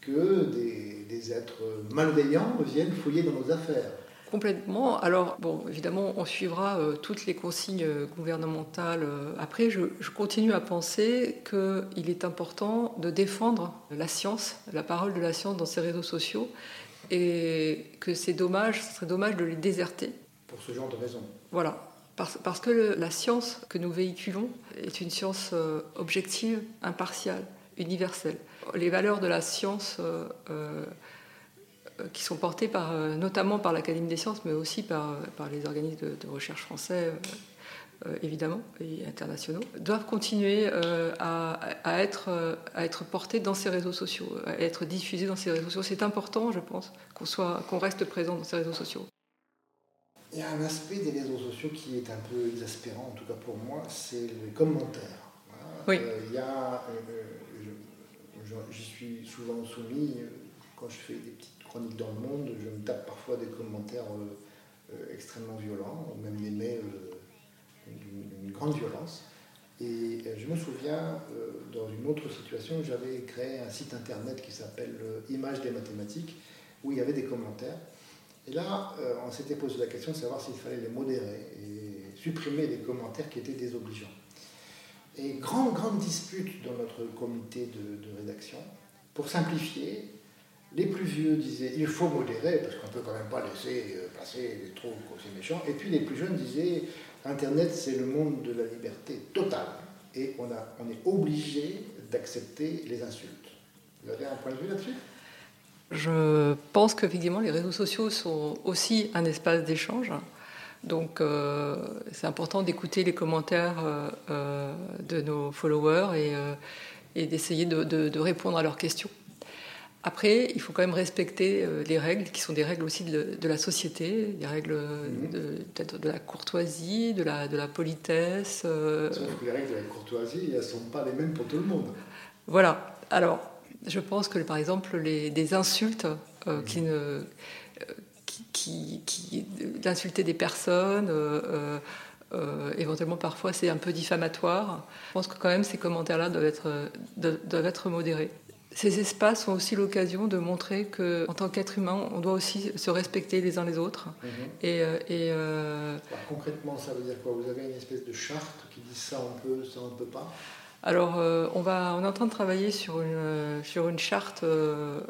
que 0.00 0.44
des, 0.44 1.04
des 1.08 1.32
êtres 1.32 1.62
malveillants 1.92 2.56
viennent 2.64 2.92
fouiller 2.92 3.22
dans 3.22 3.32
nos 3.32 3.50
affaires. 3.50 3.90
Complètement. 4.30 4.98
Alors, 4.98 5.36
bon, 5.38 5.64
évidemment, 5.68 6.12
on 6.16 6.24
suivra 6.24 6.78
euh, 6.78 6.96
toutes 6.96 7.26
les 7.26 7.34
consignes 7.34 7.84
euh, 7.84 8.06
gouvernementales. 8.16 9.04
euh. 9.04 9.32
Après, 9.38 9.70
je, 9.70 9.82
je 10.00 10.10
continue 10.10 10.52
à 10.52 10.60
penser 10.60 11.42
qu'il 11.48 12.10
est 12.10 12.24
important 12.24 12.94
de 12.98 13.10
défendre 13.10 13.72
la 13.90 14.08
science, 14.08 14.56
la 14.72 14.82
parole 14.82 15.14
de 15.14 15.20
la 15.20 15.32
science 15.32 15.56
dans 15.56 15.66
ces 15.66 15.80
réseaux 15.80 16.02
sociaux, 16.02 16.48
et 17.10 17.86
que 18.00 18.14
c'est 18.14 18.32
dommage, 18.32 18.82
ce 18.82 18.94
serait 18.96 19.06
dommage 19.06 19.36
de 19.36 19.44
les 19.44 19.54
déserter. 19.54 20.10
Pour 20.48 20.60
ce 20.60 20.72
genre 20.72 20.88
de 20.88 20.96
raisons. 20.96 21.22
Voilà. 21.52 21.82
Parce, 22.16 22.36
parce 22.42 22.60
que 22.60 22.70
le- 22.70 22.94
la 22.96 23.10
science 23.10 23.60
que 23.68 23.78
nous 23.78 23.92
véhiculons 23.92 24.48
est 24.76 25.00
une 25.00 25.10
science 25.10 25.50
euh, 25.52 25.82
objective, 25.94 26.60
impartiale, 26.82 27.44
universelle. 27.78 28.38
Les 28.74 28.90
valeurs 28.90 29.20
de 29.20 29.26
la 29.28 29.40
science 29.40 29.98
qui 32.12 32.22
sont 32.22 32.36
portées 32.36 32.68
par, 32.68 32.92
euh, 32.92 33.16
notamment 33.16 33.58
par 33.58 33.72
l'Académie 33.72 34.08
des 34.08 34.16
sciences, 34.16 34.44
mais 34.44 34.52
aussi 34.52 34.82
par, 34.82 35.12
euh, 35.12 35.20
par 35.36 35.48
les 35.48 35.66
organismes 35.66 36.06
de, 36.06 36.14
de 36.14 36.26
recherche 36.28 36.62
français, 36.62 37.06
euh, 37.06 37.12
euh, 38.06 38.18
évidemment, 38.22 38.60
et 38.80 39.06
internationaux, 39.06 39.60
doivent 39.78 40.04
continuer 40.04 40.68
euh, 40.70 41.12
à, 41.18 41.52
à 41.84 42.02
être, 42.02 42.28
euh, 42.28 42.54
à 42.74 42.84
être 42.84 43.04
portées 43.04 43.40
dans 43.40 43.54
ces 43.54 43.70
réseaux 43.70 43.92
sociaux, 43.92 44.30
à 44.44 44.58
être 44.60 44.84
diffusées 44.84 45.26
dans 45.26 45.36
ces 45.36 45.50
réseaux 45.50 45.70
sociaux. 45.70 45.82
C'est 45.82 46.02
important, 46.02 46.52
je 46.52 46.60
pense, 46.60 46.92
qu'on 47.14 47.24
qu'on 47.68 47.78
reste 47.78 48.04
présent 48.04 48.36
dans 48.36 48.44
ces 48.44 48.56
réseaux 48.56 48.74
sociaux. 48.74 49.06
Il 50.32 50.40
y 50.40 50.42
a 50.42 50.50
un 50.50 50.62
aspect 50.62 50.96
des 50.96 51.12
réseaux 51.12 51.38
sociaux 51.38 51.70
qui 51.74 51.96
est 51.98 52.10
un 52.10 52.20
peu 52.30 52.48
exaspérant, 52.48 53.12
en 53.14 53.16
tout 53.18 53.24
cas 53.24 53.38
pour 53.46 53.56
moi, 53.56 53.82
c'est 53.88 54.26
les 54.44 54.52
commentaires. 54.54 55.22
Voilà. 55.48 55.66
Oui. 55.88 55.96
Euh, 56.02 56.20
il 56.26 56.34
y 56.34 56.38
a, 56.38 56.82
euh, 56.90 58.62
j'y 58.70 58.82
suis 58.82 59.26
souvent 59.26 59.64
soumis. 59.64 60.16
euh, 60.18 60.28
Quand 60.78 60.90
je 60.90 60.96
fais 61.06 61.14
des 61.14 61.30
petites 61.30 61.55
dans 61.96 62.08
le 62.08 62.28
monde, 62.28 62.50
je 62.58 62.68
me 62.68 62.84
tape 62.84 63.06
parfois 63.06 63.36
des 63.36 63.46
commentaires 63.46 64.04
euh, 64.04 64.94
euh, 64.94 65.14
extrêmement 65.14 65.56
violents, 65.56 66.12
ou 66.12 66.22
même 66.22 66.40
des 66.40 66.50
mails 66.50 66.80
euh, 66.84 67.92
d'une 68.40 68.50
grande 68.52 68.74
violence. 68.74 69.24
Et 69.80 70.22
je 70.38 70.46
me 70.46 70.56
souviens, 70.56 71.20
dans 71.70 71.86
une 71.90 72.06
autre 72.06 72.30
situation, 72.32 72.82
j'avais 72.82 73.20
créé 73.26 73.58
un 73.58 73.68
site 73.68 73.92
internet 73.92 74.40
qui 74.40 74.50
s'appelle 74.50 74.98
Images 75.28 75.60
des 75.60 75.70
mathématiques, 75.70 76.34
où 76.82 76.92
il 76.92 76.98
y 76.98 77.00
avait 77.02 77.12
des 77.12 77.24
commentaires. 77.24 77.76
Et 78.48 78.52
là, 78.52 78.94
on 79.26 79.30
s'était 79.30 79.54
posé 79.54 79.76
la 79.76 79.86
question 79.86 80.12
de 80.12 80.16
savoir 80.16 80.40
s'il 80.40 80.54
fallait 80.54 80.80
les 80.80 80.88
modérer 80.88 81.40
et 81.60 82.16
supprimer 82.16 82.66
les 82.66 82.78
commentaires 82.78 83.28
qui 83.28 83.40
étaient 83.40 83.52
désobligeants. 83.52 84.06
Et 85.18 85.34
grande, 85.34 85.74
grande 85.74 85.98
dispute 85.98 86.64
dans 86.64 86.72
notre 86.72 87.04
comité 87.14 87.66
de 87.66 88.16
rédaction. 88.18 88.58
Pour 89.12 89.28
simplifier, 89.28 90.15
les 90.74 90.86
plus 90.86 91.04
vieux 91.04 91.36
disaient 91.36 91.72
il 91.76 91.86
faut 91.86 92.08
modérer 92.08 92.58
parce 92.58 92.74
qu'on 92.76 92.86
ne 92.88 92.92
peut 92.92 93.00
quand 93.04 93.14
même 93.14 93.28
pas 93.30 93.42
laisser 93.44 93.94
euh, 93.96 94.08
passer 94.18 94.60
des 94.64 94.70
trucs 94.74 94.92
aussi 95.14 95.28
méchants. 95.36 95.62
Et 95.68 95.72
puis 95.72 95.90
les 95.90 96.00
plus 96.00 96.16
jeunes 96.16 96.36
disaient 96.36 96.82
Internet 97.24 97.72
c'est 97.72 97.96
le 97.98 98.06
monde 98.06 98.42
de 98.42 98.52
la 98.52 98.64
liberté 98.68 99.14
totale 99.32 99.66
et 100.14 100.34
on, 100.38 100.44
a, 100.50 100.74
on 100.80 100.90
est 100.90 100.98
obligé 101.04 101.80
d'accepter 102.10 102.84
les 102.88 103.02
insultes. 103.02 103.30
Vous 104.04 104.10
avez 104.12 104.26
un 104.26 104.36
point 104.36 104.52
de 104.52 104.56
vue 104.58 104.68
là-dessus? 104.68 104.94
Je 105.90 106.54
pense 106.72 106.94
qu'effectivement, 106.94 107.40
les 107.40 107.50
réseaux 107.52 107.72
sociaux 107.72 108.10
sont 108.10 108.56
aussi 108.64 109.10
un 109.14 109.24
espace 109.24 109.64
d'échange. 109.64 110.10
Donc, 110.82 111.20
euh, 111.20 111.76
c'est 112.12 112.26
important 112.26 112.62
d'écouter 112.62 113.04
les 113.04 113.14
commentaires 113.14 113.76
euh, 114.30 114.74
de 115.08 115.20
nos 115.20 115.52
followers 115.52 116.08
et, 117.14 117.26
d'essayer 117.26 117.66
de, 117.66 117.84
de- 117.84 118.08
de 118.08 118.18
répondre 118.20 118.58
à 118.58 118.62
leurs 118.62 118.76
questions. 118.76 119.10
Après, 120.08 120.52
il 120.54 120.60
faut 120.60 120.72
quand 120.72 120.82
même 120.82 120.94
respecter 120.94 121.64
euh, 121.64 121.82
les 121.82 121.98
règles, 121.98 122.24
qui 122.30 122.40
sont 122.40 122.52
des 122.52 122.62
règles 122.62 122.84
aussi 122.84 123.02
de, 123.02 123.34
de 123.40 123.48
la 123.48 123.58
société, 123.58 124.26
des 124.38 124.46
règles 124.46 124.78
de, 125.32 125.40
peut-être 125.74 125.98
de 125.98 126.08
la 126.08 126.20
courtoisie, 126.20 127.12
de 127.12 127.24
la, 127.24 127.48
de 127.48 127.56
la 127.56 127.66
politesse. 127.66 128.62
euh, 128.64 129.12
Sauf 129.12 129.26
que 129.40 129.44
les 129.46 129.50
règles 129.50 129.70
de 129.70 129.74
la 129.74 129.82
courtoisie, 129.82 130.50
elles 130.52 130.58
ne 130.58 130.62
sont 130.62 130.78
pas 130.92 131.04
les 131.04 131.10
mêmes 131.12 131.32
pour 131.34 131.44
tout 131.46 131.56
le 131.58 131.64
monde. 131.64 131.86
voilà. 132.46 132.96
Alors, 133.10 133.40
je 133.84 133.98
pense 133.98 134.28
que 134.28 134.38
par 134.38 134.56
exemple, 134.58 134.96
les, 134.96 135.30
des 135.30 135.54
insultes 135.54 136.06
euh, 136.46 136.62
qui 136.62 136.82
ne. 136.82 136.90
euh, 136.92 137.20
qui, 138.26 138.44
qui, 138.52 139.00
qui- 139.06 139.42
d'insulter 139.80 140.22
des 140.22 140.34
personnes, 140.34 141.08
euh, 141.10 141.40
euh, 141.44 141.78
euh, 142.32 142.72
éventuellement 142.78 143.16
parfois 143.16 143.52
c'est 143.52 143.68
un 143.68 143.76
peu 143.76 143.92
diffamatoire. 143.92 144.86
Je 145.08 145.12
pense 145.14 145.26
que 145.26 145.36
quand 145.38 145.48
même 145.48 145.64
ces 145.64 145.78
commentaires-là 145.78 146.28
doivent 146.30 146.44
être, 146.44 146.68
doivent 147.16 147.66
être 147.66 147.88
modérés. 147.90 148.30
Ces 148.72 149.00
espaces 149.00 149.44
sont 149.44 149.52
aussi 149.52 149.74
l'occasion 149.74 150.26
de 150.26 150.36
montrer 150.36 150.86
que, 150.86 151.24
en 151.28 151.34
tant 151.34 151.48
qu'être 151.48 151.78
humain, 151.78 152.08
on 152.12 152.20
doit 152.20 152.32
aussi 152.34 152.72
se 152.76 152.90
respecter 152.90 153.40
les 153.40 153.58
uns 153.58 153.64
les 153.64 153.78
autres. 153.78 154.08
Et, 154.62 154.82
euh, 154.82 154.98
et, 155.08 155.30
euh, 155.30 155.96
Alors, 156.08 156.26
concrètement, 156.28 156.76
ça 156.76 156.92
veut 156.92 157.02
dire 157.02 157.22
quoi? 157.22 157.32
Vous 157.32 157.48
avez 157.48 157.64
une 157.64 157.76
espèce 157.76 158.04
de 158.04 158.12
charte 158.12 158.66
qui 158.74 158.80
dit 158.80 158.94
ça 158.94 159.20
on 159.20 159.38
peut, 159.40 159.64
ça 159.64 159.80
on 159.82 159.92
ne 159.92 159.98
peut 159.98 160.04
pas? 160.04 160.30
Alors, 160.86 161.16
euh, 161.18 161.48
on, 161.56 161.62
va, 161.62 161.96
on 161.98 162.04
est 162.04 162.06
en 162.06 162.12
train 162.12 162.26
de 162.26 162.30
travailler 162.30 162.70
sur 162.70 163.02
une, 163.02 163.08
euh, 163.12 163.62
sur 163.64 163.88
une 163.88 163.98
charte 163.98 164.44
euh, 164.44 165.00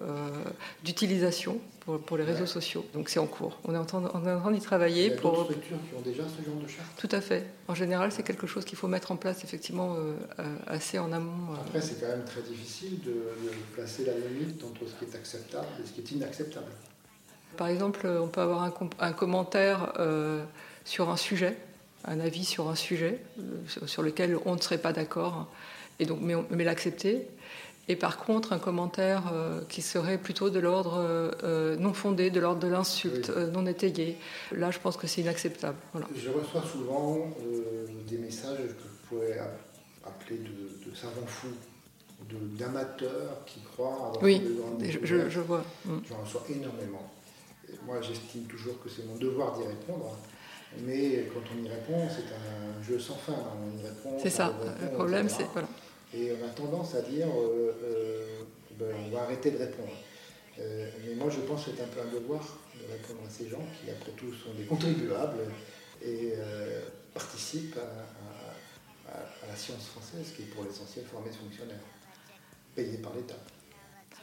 d'utilisation 0.82 1.58
pour, 1.80 2.00
pour 2.00 2.16
les 2.16 2.24
réseaux 2.24 2.40
Ouais. 2.40 2.46
sociaux. 2.46 2.82
Donc, 2.94 3.10
c'est 3.10 3.18
en 3.18 3.26
cours. 3.26 3.58
On 3.64 3.74
est 3.74 3.76
en 3.76 3.84
train, 3.84 4.02
on 4.14 4.26
est 4.26 4.32
en 4.32 4.40
train 4.40 4.50
d'y 4.52 4.56
Il 4.56 4.62
y 4.62 4.64
travailler 4.64 5.12
a 5.12 5.16
pour. 5.18 5.44
structures 5.44 5.76
qui 5.86 5.94
ont 5.94 6.00
déjà 6.00 6.22
ce 6.22 6.42
genre 6.42 6.58
de 6.62 6.66
charte? 6.66 6.88
Tout 6.96 7.10
à 7.12 7.20
fait. 7.20 7.44
En 7.68 7.74
général, 7.74 8.10
c'est 8.10 8.22
quelque 8.22 8.46
chose 8.46 8.64
qu'il 8.64 8.78
faut 8.78 8.88
mettre 8.88 9.12
en 9.12 9.16
place 9.16 9.44
effectivement 9.44 9.96
assez 10.66 10.98
en 10.98 11.12
amont. 11.12 11.52
Après, 11.66 11.82
c'est 11.82 12.00
quand 12.00 12.08
même 12.08 12.24
très 12.24 12.40
difficile 12.40 12.98
de, 13.02 13.10
de 13.10 13.50
placer 13.74 14.06
la 14.06 14.14
limite 14.14 14.64
entre 14.64 14.80
ce 14.90 14.94
qui 14.94 15.04
est 15.12 15.14
acceptable 15.14 15.66
et 15.82 15.86
ce 15.86 15.92
qui 15.92 16.00
est 16.00 16.10
inacceptable. 16.16 16.72
Par 17.58 17.68
exemple, 17.68 18.06
on 18.06 18.28
peut 18.28 18.40
avoir 18.40 18.62
un, 18.62 18.70
com- 18.70 18.88
un 18.98 19.12
commentaire 19.12 19.92
euh, 19.98 20.42
sur 20.86 21.10
un 21.10 21.16
sujet, 21.18 21.56
un 22.06 22.20
avis 22.20 22.44
sur 22.44 22.68
un 22.68 22.74
sujet 22.74 23.20
euh, 23.38 23.42
sur- 23.86 24.02
lequel 24.02 24.38
on 24.44 24.54
ne 24.56 24.60
serait 24.60 24.78
pas 24.78 24.92
d'accord, 24.92 25.46
et 25.98 26.06
donc 26.06 26.20
mais, 26.22 26.64
l'accepter. 26.64 27.26
Et 27.88 27.94
par 27.94 28.18
contre, 28.18 28.52
un 28.52 28.58
commentaire 28.58 29.30
euh, 29.32 29.60
qui 29.68 29.80
serait 29.80 30.18
plutôt 30.18 30.50
de 30.50 30.58
l'ordre 30.58 30.94
euh, 30.98 31.76
non 31.76 31.92
fondé, 31.92 32.30
de 32.30 32.40
l'ordre 32.40 32.60
de 32.60 32.66
l'insulte, 32.66 33.28
Oui. 33.28 33.34
euh, 33.42 33.50
non 33.50 33.64
étayé. 33.66 34.16
Là, 34.52 34.72
je 34.72 34.80
pense 34.80 34.96
que 34.96 35.06
c'est 35.06 35.20
inacceptable. 35.20 35.78
Voilà. 35.92 36.08
Je 36.16 36.30
reçois 36.30 36.62
souvent 36.62 37.28
des 38.08 38.18
messages 38.18 38.58
que 38.58 38.64
je 38.82 39.08
pourrais 39.08 39.38
a- 39.38 39.56
appeler 40.08 40.38
de, 40.38 40.90
de 40.90 40.96
savants 40.96 41.26
fous, 41.26 41.54
d'amateurs 42.58 43.44
qui 43.46 43.60
croient 43.60 43.94
avoir 43.94 44.22
Oui, 44.22 44.38
fait 44.40 44.44
de 44.48 44.54
grandes 44.54 44.82
Je, 44.84 44.98
je- 45.06 45.28
je 45.30 45.40
vois. 45.40 45.62
Mm. 45.84 45.98
J'en 46.08 46.16
reçois 46.22 46.44
énormément. 46.50 47.12
Et 47.68 47.74
moi, 47.84 48.00
j'estime 48.00 48.44
toujours 48.44 48.82
que 48.82 48.88
c'est 48.88 49.04
mon 49.06 49.16
devoir 49.16 49.56
d'y 49.58 49.64
répondre. 49.66 50.16
Mais 50.84 51.28
quand 51.32 51.40
on 51.54 51.64
y 51.64 51.68
répond, 51.68 52.08
c'est 52.08 52.32
un 52.34 52.82
jeu 52.82 52.98
sans 52.98 53.14
fin. 53.16 53.34
On 53.34 53.78
y 53.78 53.82
répond, 53.82 54.18
C'est 54.22 54.30
ça. 54.30 54.48
répond, 54.48 54.70
Le 54.82 54.90
problème, 54.92 55.28
c'est 55.28 55.44
voilà. 55.52 55.68
Et 56.14 56.32
on 56.40 56.46
a 56.46 56.50
tendance 56.50 56.94
à 56.94 57.02
dire, 57.02 57.26
euh, 57.28 57.72
euh, 57.84 58.26
ben, 58.78 58.94
on 59.06 59.10
va 59.14 59.22
arrêter 59.22 59.50
de 59.50 59.58
répondre. 59.58 59.92
Euh, 60.58 60.88
mais 61.06 61.14
moi, 61.14 61.28
je 61.30 61.40
pense 61.40 61.64
que 61.64 61.70
c'est 61.76 61.82
un 61.82 61.86
peu 61.86 62.00
un 62.00 62.12
devoir 62.12 62.40
de 62.74 62.92
répondre 62.92 63.20
à 63.26 63.30
ces 63.30 63.48
gens 63.48 63.62
qui, 63.80 63.90
après 63.90 64.12
tout, 64.12 64.32
sont 64.32 64.54
des 64.56 64.64
contribuables 64.64 65.40
et 66.04 66.32
participent 67.14 67.76
à, 67.78 67.80
à- 67.80 69.16
à- 69.18 69.22
à 69.44 69.46
la 69.48 69.56
science 69.56 69.86
française, 69.86 70.32
qui 70.36 70.42
est 70.42 70.46
pour 70.46 70.64
l'essentiel 70.64 71.04
formée 71.06 71.30
de 71.30 71.34
fonctionnaires, 71.34 71.80
payés 72.74 72.98
par 72.98 73.14
l'État. 73.14 73.36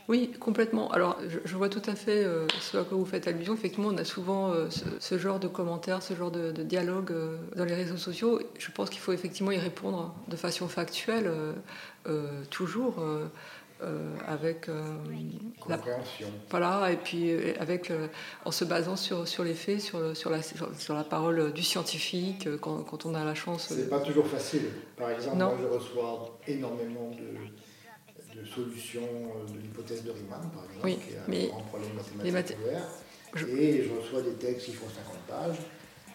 Oui, 0.10 0.34
complètement. 0.40 0.92
Alors, 0.92 1.18
je, 1.30 1.40
je 1.46 1.56
vois 1.56 1.70
tout 1.70 1.82
à 1.86 1.96
fait 1.96 2.24
euh, 2.26 2.46
ce 2.60 2.78
à 2.78 2.84
quoi 2.84 2.98
vous 2.98 3.06
faites 3.06 3.28
allusion. 3.28 3.54
Effectivement, 3.54 3.88
on 3.90 3.98
a 3.98 4.04
souvent 4.04 4.52
euh, 4.52 4.70
ce, 4.70 4.84
ce 5.00 5.18
genre 5.18 5.40
de 5.40 5.48
commentaires, 5.48 6.04
ce 6.04 6.14
genre 6.14 6.30
de, 6.32 6.52
de 6.52 6.64
dialogue 6.64 7.12
euh, 7.12 7.38
dans 7.56 7.64
les 7.64 7.74
réseaux 7.76 7.96
sociaux. 7.98 8.42
Je 8.60 8.70
pense 8.72 8.90
qu'il 8.90 9.00
faut 9.00 9.14
effectivement 9.14 9.52
y 9.52 9.58
répondre 9.58 10.14
de 10.28 10.36
façon 10.36 10.68
factuelle, 10.68 11.32
toujours 12.50 12.96
avec 14.28 14.68
la 15.68 15.76
Compréhension. 15.78 16.28
voilà, 16.50 16.92
et 16.92 16.98
puis 16.98 17.34
avec, 17.60 17.92
en 18.46 18.52
se 18.52 18.64
basant 18.66 18.96
sur, 18.96 19.28
sur 19.28 19.44
les 19.44 19.54
faits, 19.54 19.82
sur, 19.82 20.16
sur, 20.16 20.30
la, 20.30 20.42
sur, 20.42 20.70
sur 20.78 20.94
la 20.96 21.04
parole 21.04 21.52
du 21.54 21.64
scientifique, 21.64 22.48
quand, 22.62 22.84
quand 22.84 23.06
on 23.06 23.14
a 23.16 23.24
la 23.26 23.36
chance. 23.36 23.68
C'est 23.70 23.90
pas 23.90 24.00
toujours 24.00 24.28
facile. 24.28 24.64
Par 24.98 25.10
exemple, 25.12 25.38
Non. 25.38 25.48
moi, 25.48 25.58
je 25.62 25.68
reçois 25.68 26.40
énormément 26.48 27.12
de, 27.12 27.26
de 28.36 28.46
solutions 28.46 29.02
euh, 29.04 29.54
de 29.54 29.60
l'hypothèse 29.60 30.04
de 30.04 30.12
Riemann, 30.12 30.50
par 30.54 30.64
exemple, 30.66 30.86
Oui, 30.86 30.98
qui 30.98 31.14
est 31.14 31.18
un 31.18 31.22
mais 31.28 31.48
grand 31.48 31.62
problème 31.62 31.90
mathématique 31.96 32.58
mathé- 32.58 32.64
ouvert. 32.64 32.88
Je- 33.36 33.48
Et 33.48 33.84
je 33.84 33.90
reçois 33.94 34.22
des 34.22 34.34
textes 34.34 34.66
qui 34.68 34.74
font 34.74 34.88
50 34.88 35.18
pages, 35.28 35.58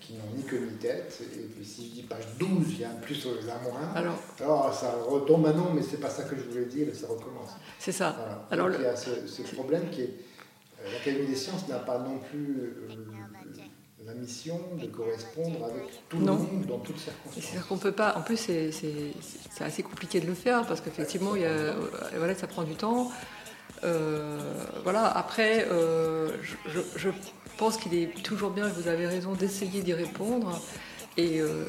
qui 0.00 0.14
n'ont 0.14 0.30
ni 0.36 0.42
queue 0.44 0.60
ni 0.60 0.76
tête. 0.78 1.18
Et 1.34 1.42
puis 1.46 1.64
si 1.64 1.88
je 1.88 1.92
dis 1.94 2.02
page 2.04 2.24
12, 2.38 2.66
il 2.70 2.80
y 2.80 2.84
a 2.84 2.90
un 2.90 2.94
plus 2.94 3.24
ou 3.26 3.30
un 3.30 3.62
moins. 3.70 3.92
Alors, 3.94 4.18
Alors 4.40 4.72
ça 4.74 4.92
retombe 5.08 5.46
à 5.46 5.52
non, 5.52 5.72
mais 5.74 5.82
c'est 5.82 6.00
pas 6.00 6.10
ça 6.10 6.24
que 6.24 6.36
je 6.36 6.42
voulais 6.42 6.66
dire, 6.66 6.88
et 6.88 6.94
ça 6.94 7.08
recommence. 7.08 7.50
c'est 7.78 7.92
ça. 7.92 8.14
Voilà. 8.16 8.46
Alors, 8.50 8.68
Donc, 8.68 8.78
le- 8.78 8.84
il 8.84 8.86
y 8.86 8.90
a 8.90 8.96
ce, 8.96 9.26
ce 9.26 9.42
problème 9.54 9.90
qui 9.90 10.02
est. 10.02 10.04
euh, 10.80 10.92
L'Académie 10.92 11.26
des 11.26 11.34
sciences 11.36 11.66
n'a 11.68 11.80
pas 11.80 11.98
non 11.98 12.18
plus 12.18 12.72
euh, 12.88 12.88
la 14.08 14.14
mission 14.14 14.58
de 14.80 14.86
correspondre 14.86 15.66
avec 15.66 15.82
tout 16.08 16.16
Non. 16.18 16.34
le 16.36 16.38
monde 16.38 16.66
dans 16.66 16.78
toutes 16.78 16.96
Et 16.96 17.00
circonstances. 17.00 17.44
C'est-à-dire 17.44 17.66
qu'on 17.66 17.76
peut 17.76 17.92
pas. 17.92 18.16
En 18.16 18.22
plus, 18.22 18.38
c'est- 18.38 18.72
c'est 18.72 19.12
c'est 19.54 19.64
assez 19.64 19.82
compliqué 19.82 20.18
de 20.20 20.26
le 20.26 20.34
faire 20.34 20.66
parce 20.66 20.80
qu'effectivement, 20.80 21.36
il 21.36 21.42
y 21.42 21.44
a, 21.44 21.48
euh, 21.50 21.74
voilà, 22.16 22.34
ça 22.34 22.46
prend 22.46 22.62
du 22.62 22.74
temps. 22.74 23.10
Euh, 23.84 24.38
voilà. 24.82 25.06
Après, 25.06 25.66
euh, 25.70 26.30
je, 26.42 26.54
je- 26.70 26.80
je 26.98 27.08
pense 27.58 27.76
qu'il 27.76 27.94
est 27.94 28.22
toujours 28.22 28.50
bien. 28.50 28.66
Vous 28.68 28.88
avez 28.88 29.06
raison 29.06 29.32
d'essayer 29.32 29.82
d'y 29.82 29.92
répondre. 29.92 30.58
Et 31.20 31.40
euh, 31.40 31.64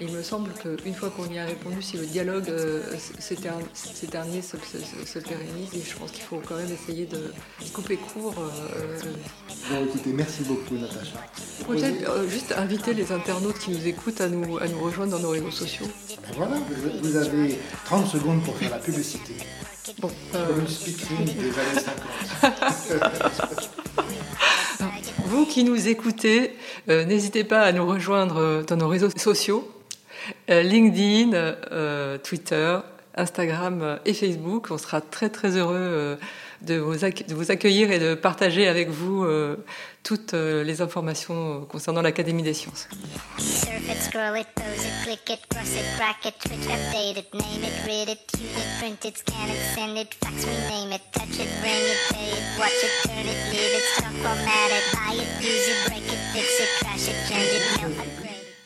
il 0.00 0.12
me 0.12 0.22
semble 0.22 0.50
qu'une 0.52 0.94
fois 0.94 1.10
qu'on 1.10 1.26
y 1.28 1.38
a 1.40 1.44
répondu, 1.44 1.82
si 1.82 1.96
le 1.96 2.06
dialogue 2.06 2.48
euh, 2.50 2.82
s'étern- 3.18 3.60
s'éternise, 3.74 4.44
se, 4.44 4.56
se- 4.58 5.06
se 5.12 5.18
pérennise, 5.18 5.70
et 5.74 5.82
je 5.84 5.96
pense 5.96 6.12
qu'il 6.12 6.22
faut 6.22 6.40
quand 6.48 6.54
même 6.54 6.70
essayer 6.72 7.04
de 7.06 7.32
couper 7.74 7.96
court. 7.96 8.36
euh, 8.38 9.00
Bon, 9.70 9.84
écoutez, 9.86 10.10
merci 10.12 10.42
beaucoup, 10.44 10.76
Natacha. 10.76 11.18
Peut-être 11.66 12.28
juste 12.28 12.54
inviter 12.56 12.94
les 12.94 13.10
internautes 13.10 13.58
qui 13.58 13.72
nous 13.72 13.86
écoutent 13.88 14.20
à 14.20 14.28
nous, 14.28 14.58
à 14.58 14.68
nous 14.68 14.78
rejoindre 14.78 15.12
dans 15.16 15.22
nos 15.22 15.30
réseaux 15.30 15.50
sociaux. 15.50 15.86
Ben 16.22 16.34
voilà, 16.36 16.56
vous, 17.02 17.16
avez 17.16 17.58
30 17.86 18.06
secondes 18.06 18.44
pour 18.44 18.56
faire 18.56 18.70
la 18.70 18.78
publicité. 18.78 19.34
Bon, 19.98 20.10
euh, 20.36 20.46
Comme 20.46 20.60
une 20.60 20.68
speakerine 20.68 21.24
des 21.24 21.32
années 21.58 21.82
50. 22.40 23.70
Vous 25.36 25.44
qui 25.44 25.64
nous 25.64 25.88
écoutez, 25.88 26.52
euh, 26.88 27.04
n'hésitez 27.04 27.44
pas 27.44 27.60
à 27.60 27.70
nous 27.70 27.86
rejoindre 27.86 28.38
euh, 28.38 28.62
dans 28.62 28.76
nos 28.76 28.88
réseaux 28.88 29.10
sociaux, 29.10 29.70
euh, 30.48 30.62
LinkedIn, 30.62 32.18
Twitter, 32.24 32.78
Instagram 33.14 33.98
et 34.06 34.14
Facebook. 34.14 34.68
On 34.70 34.78
sera 34.78 35.02
très 35.02 35.28
très 35.28 35.58
heureux 35.58 36.16
de, 36.62 36.76
vous, 36.76 36.94
de 36.96 37.34
vous 37.34 37.50
accueillir 37.50 37.90
et 37.90 37.98
de 37.98 38.14
partager 38.14 38.68
avec 38.68 38.88
vous 38.88 39.24
euh, 39.24 39.56
toutes 40.02 40.34
euh, 40.34 40.64
les 40.64 40.80
informations 40.82 41.64
concernant 41.66 42.02
l'Académie 42.02 42.42
des 42.42 42.54
sciences. 42.54 42.88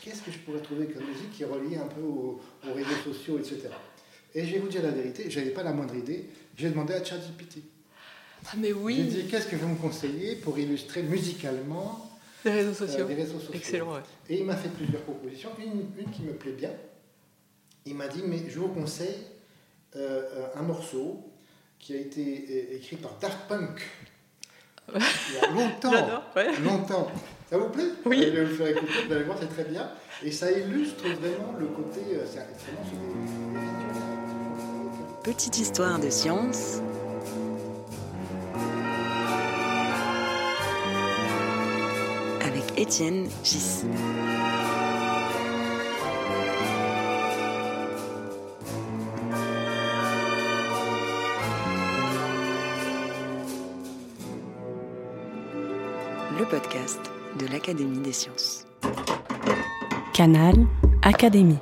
Qu'est-ce 0.02 0.22
que 0.22 0.32
je 0.32 0.38
pourrais 0.38 0.60
trouver 0.60 0.86
comme 0.86 1.04
musique 1.04 1.32
qui 1.32 1.42
est 1.42 1.46
reliée 1.46 1.76
un 1.76 1.86
peu 1.86 2.02
aux, 2.02 2.40
aux 2.68 2.74
réseaux 2.74 3.12
sociaux, 3.12 3.38
etc. 3.38 3.68
Et 4.34 4.46
je 4.46 4.52
vais 4.52 4.58
vous 4.58 4.68
dire 4.68 4.82
la 4.82 4.90
vérité, 4.90 5.28
je 5.28 5.38
n'avais 5.38 5.50
pas 5.50 5.62
la 5.62 5.72
moindre 5.72 5.94
idée. 5.94 6.26
J'ai 6.56 6.70
demandé 6.70 6.94
à 6.94 7.02
ChatGPT. 7.02 7.62
Ah 8.46 8.54
mais 8.58 8.72
oui, 8.72 9.02
dit 9.04 9.26
qu'est-ce 9.28 9.46
que 9.46 9.56
vous 9.56 9.68
me 9.68 9.76
conseillez 9.76 10.36
pour 10.36 10.58
illustrer 10.58 11.02
musicalement 11.02 12.10
les 12.44 12.50
réseaux 12.52 12.70
euh, 12.70 12.86
sociaux. 12.86 13.06
les 13.08 13.14
réseaux 13.14 13.38
sociaux. 13.38 13.54
Excellent, 13.54 13.94
ouais. 13.94 14.00
Et 14.28 14.38
il 14.40 14.44
m'a 14.46 14.56
fait 14.56 14.70
plusieurs 14.70 15.02
propositions. 15.02 15.50
Une, 15.58 15.84
une 16.02 16.10
qui 16.10 16.22
me 16.22 16.32
plaît 16.32 16.52
bien. 16.52 16.70
Il 17.86 17.94
m'a 17.94 18.08
dit 18.08 18.22
mais 18.26 18.38
je 18.48 18.58
vous 18.58 18.68
conseille 18.68 19.16
euh, 19.96 20.22
euh, 20.34 20.46
un 20.56 20.62
morceau 20.62 21.24
qui 21.78 21.94
a 21.94 21.98
été 21.98 22.74
écrit 22.76 22.96
par 22.96 23.12
Daft 23.20 23.38
Punk. 23.48 23.80
Il 24.94 25.00
y 25.00 25.38
a 25.44 25.50
longtemps. 25.52 25.90
J'adore, 25.92 26.22
ouais. 26.36 26.58
Longtemps. 26.60 27.10
Ça 27.48 27.58
vous 27.58 27.68
plaît 27.68 27.84
Oui. 28.06 28.22
Je 28.24 28.30
vais 28.30 28.44
vous 28.44 28.48
le 28.50 28.54
faire 28.54 28.68
écouter, 28.68 28.92
vous 29.06 29.12
allez 29.12 29.24
voir, 29.24 29.38
c'est 29.40 29.48
très 29.48 29.64
bien. 29.64 29.88
Et 30.22 30.30
ça 30.32 30.50
illustre 30.50 31.04
vraiment 31.08 31.54
le 31.58 31.66
côté. 31.68 32.00
euh, 32.14 32.24
C'est 32.26 32.40
vraiment 32.40 33.00
Petite 35.22 35.58
histoire 35.58 35.98
de 35.98 36.10
science. 36.10 36.80
Étienne 42.80 43.28
Gis. 43.44 43.84
Le 56.38 56.46
podcast 56.48 56.98
de 57.38 57.46
l'Académie 57.48 57.98
des 57.98 58.12
sciences. 58.12 58.64
Canal 60.14 60.54
Académie. 61.02 61.58